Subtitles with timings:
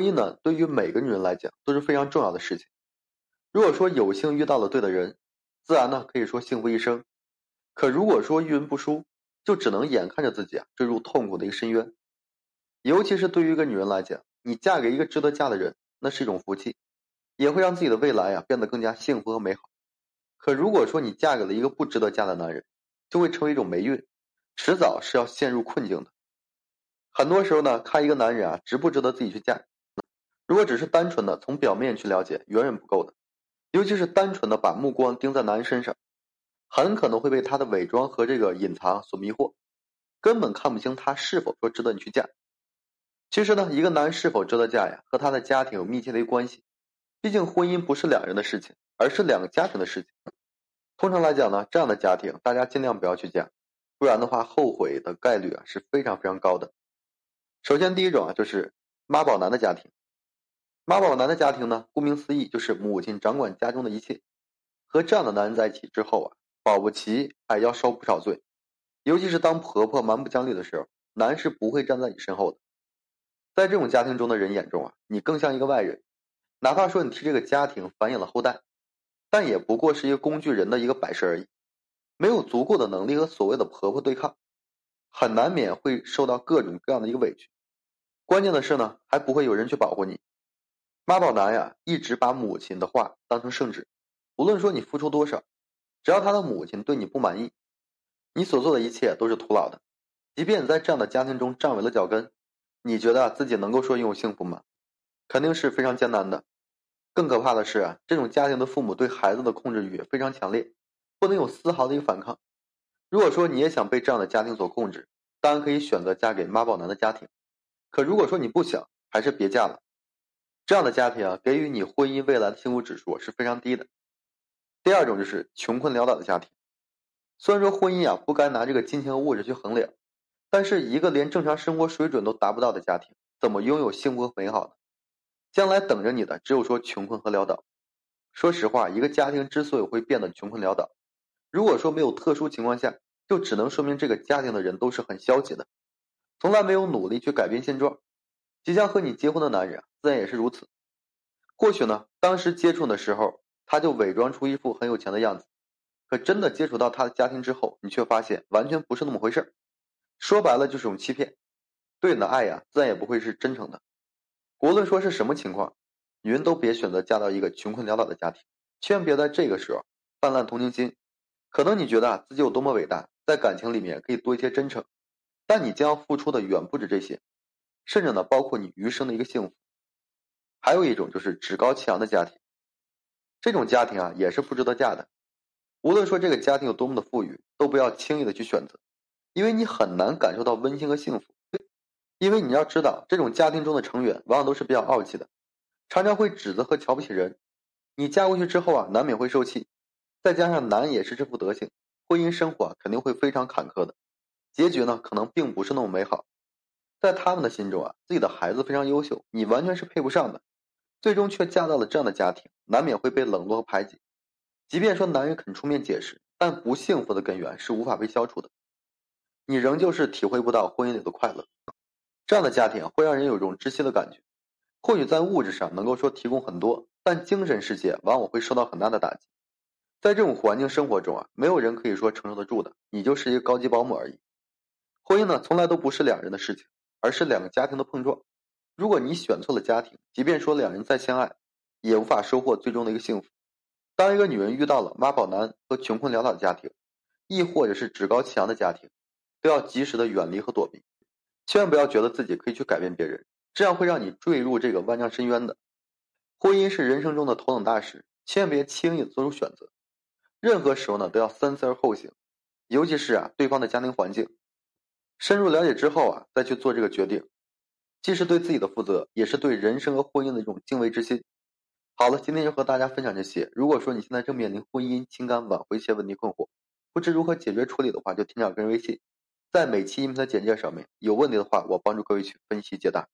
[0.00, 2.66] 婚姻呢，对于每个女人来讲都是非常重要的事情。
[3.52, 5.18] 如果说有幸遇到了对的人，
[5.62, 7.04] 自然呢可以说幸福一生。
[7.74, 9.04] 可如果说遇人不淑，
[9.44, 11.92] 就只能眼看着自己啊坠入痛苦的一个深渊。
[12.80, 16.78] 尤其是对于一个女人来讲，你嫁给一个值得嫁的人，那是一种福气，
[17.36, 19.60] 也会让自己的未来啊变得更加幸福和美好。
[20.38, 22.64] 可如果说你嫁给了一个不值得嫁的男人，
[23.10, 24.06] 就会成为一种霉运，
[24.56, 26.10] 迟早是要陷入困境的。
[27.12, 29.66] 很多时候呢，看一个男人啊值不值得自己去嫁，
[30.50, 33.14] 如果只是单纯的从表面去了解，远远不够的。
[33.70, 35.94] 尤其是单纯的把目光盯在男人身上，
[36.66, 39.54] 很可能会被他的伪装和这个隐藏所迷惑，
[40.20, 42.30] 根本看不清他是否说值得你去嫁。
[43.30, 46.64] 其实呢，一个男人是否值得嫁呀，和他的家庭有密切的一关系。
[47.20, 50.10] 毕竟婚姻不是两人的事情，而是两个家庭的事情。
[50.96, 53.50] 通常来讲呢，这样的家庭大家尽量不要去嫁，
[53.98, 56.72] 不然的话后悔的概率啊是非常非常高的。
[57.62, 58.72] 首先，第一种啊就是
[59.06, 59.92] 妈宝男的家庭。
[60.90, 64.22] 妈宝男的家庭呢，顾名思义就是母亲掌管家中的一切。
[64.88, 66.28] 和这样的男人在一起之后啊，
[66.64, 68.42] 保不齐还要受不少罪。
[69.04, 72.58] 尤其是当婆婆蛮不讲理的时候，男是不会站在你身后的。
[73.54, 76.02] 在这种家庭中的人眼中啊，你更像一个外人。
[76.58, 78.62] 哪怕说你替这个家庭繁衍了后代，
[79.30, 81.46] 但也不过是一个工具人的一个摆设而已，
[82.16, 84.36] 没有足够的能力和所谓的婆婆对抗，
[85.08, 87.48] 很难免会受到各种各样的一个委屈。
[88.26, 90.18] 关键的是呢，还不会有人去保护你。
[91.10, 93.88] 妈宝男呀，一直把母亲的话当成圣旨，
[94.36, 95.42] 无论说你付出多少，
[96.04, 97.50] 只要他的母亲对你不满意，
[98.32, 99.80] 你所做的一切都是徒劳的。
[100.36, 102.30] 即便你在这样的家庭中站稳了脚跟，
[102.82, 104.62] 你觉得自己能够说拥有幸福吗？
[105.26, 106.44] 肯定是非常艰难的。
[107.12, 110.72] 更可怕的是，这种家庭的父母对孩子的控制欲非常强烈，
[111.18, 112.38] 不能有丝毫的一个反抗。
[113.08, 115.08] 如果说你也想被这样的家庭所控制，
[115.40, 117.26] 当然可以选择嫁给妈宝男的家庭。
[117.90, 119.82] 可如果说你不想，还是别嫁了。
[120.70, 123.88] 这样的家庭啊，给予你婚姻未来的幸福指数是非常低的。
[124.84, 126.48] 第二种就是穷困潦倒的家庭。
[127.38, 129.92] 虽然说婚姻啊不该拿这个金钱和物质去衡量，
[130.48, 134.70] 但是一个连正常生活水准都达不到的家庭，怎么拥有幸福和美好呢？
[135.50, 137.64] 将来等着你的只有说穷困和潦倒。
[138.30, 140.92] 说实话，一个家庭之所以会变得穷困潦倒，
[141.50, 142.94] 如果说没有特殊情况下，
[143.26, 145.66] 就只能说明这个家庭的人都是很消极的，
[146.38, 147.98] 从来没有努力去改变现状。
[148.62, 150.68] 即将和你结婚的男人自然也是如此。
[151.56, 155.46] 或许呢，当时接触的时候，他就伪装出一副很有钱的样子，
[156.08, 159.52] 可真的接触到他的家庭之后，你却发现完全不是那么回事儿。
[160.18, 161.36] 说白了就是种欺骗，
[162.00, 163.80] 对你的爱呀，自然也不会是真诚的。
[164.58, 165.74] 无论说是什么情况，
[166.22, 168.42] 女人都别选择嫁到一个穷困潦倒的家庭，
[168.80, 169.84] 千万别在这个时候
[170.20, 170.96] 泛滥同情心。
[171.48, 174.84] 可能你觉得自己有多么伟大，在感情里面可以多一些真诚，
[175.46, 177.20] 但你将要付出的远不止这些。
[177.84, 179.54] 甚至呢，包括你余生的一个幸福。
[180.60, 182.38] 还有一种就是趾高气扬的家庭，
[183.40, 185.08] 这种家庭啊也是不值得嫁的。
[185.80, 188.78] 无论说这个家庭有多么的富裕，都不要轻易的去选择，
[189.32, 191.26] 因为你很难感受到温馨和幸福。
[192.18, 195.26] 因为你要知道，这种家庭中的成员往往都是比较傲气的，
[195.88, 197.38] 常常会指责和瞧不起人。
[197.96, 199.66] 你嫁过去之后啊，难免会受气。
[200.22, 201.70] 再加上男也是这副德行，
[202.06, 203.94] 婚姻生活啊肯定会非常坎坷的，
[204.52, 206.26] 结局呢可能并不是那么美好。
[207.00, 210.42] 在他们的心中啊，自己的孩子非常优秀，你完全是配不上的，
[211.00, 213.98] 最终却嫁到了这样的家庭，难免会被冷落和排挤。
[214.68, 218.50] 即便说男人肯出面解释，但不幸福的根源是无法被消除的，
[219.46, 221.46] 你仍旧是体会不到婚姻里的快乐。
[222.26, 224.20] 这样的家庭会让人有一种窒息的感觉，
[224.82, 229.26] 或许在物质上能够说提供很多，但精神世界往往会受到很大的打击。
[230.02, 234.20] 在这种环境生活中啊，没有人可以说承受得住的，你就是一个高级保姆而已。
[235.02, 236.66] 婚姻呢，从来都不是两人的事情。
[237.00, 238.20] 而是两个家庭的碰撞。
[238.76, 241.34] 如果你选错了家庭，即便说两人再相爱，
[241.80, 243.28] 也无法收获最终的一个幸福。
[243.96, 246.70] 当一个女人遇到了妈宝男和穷困潦倒的家庭，
[247.26, 248.88] 亦或者是趾高气扬的家庭，
[249.42, 250.82] 都要及时的远离和躲避。
[251.46, 255.56] 千万不要觉得自己可以去改变别人，这样会让你坠入这个万丈深渊的。
[256.38, 259.68] 婚姻是人生中的头等大事，千万别轻易做出选择。
[260.40, 262.10] 任何时候呢，都要三思而后行，
[262.68, 264.28] 尤其是啊，对方的家庭环境。
[265.20, 267.22] 深入了解之后啊，再去做这个决定，
[268.00, 271.22] 既是对自己的负责，也是对人生和婚姻的一种敬畏之心。
[271.94, 273.50] 好了，今天就和大家分享这些。
[273.52, 276.48] 如果说你现在正面临婚姻、情感挽回一些问题困惑，
[276.94, 278.98] 不知如何解决处理的话，就添加个人微信，
[279.52, 283.06] 在每期音频的简介上面，有问题的话，我帮助各位去分析解答。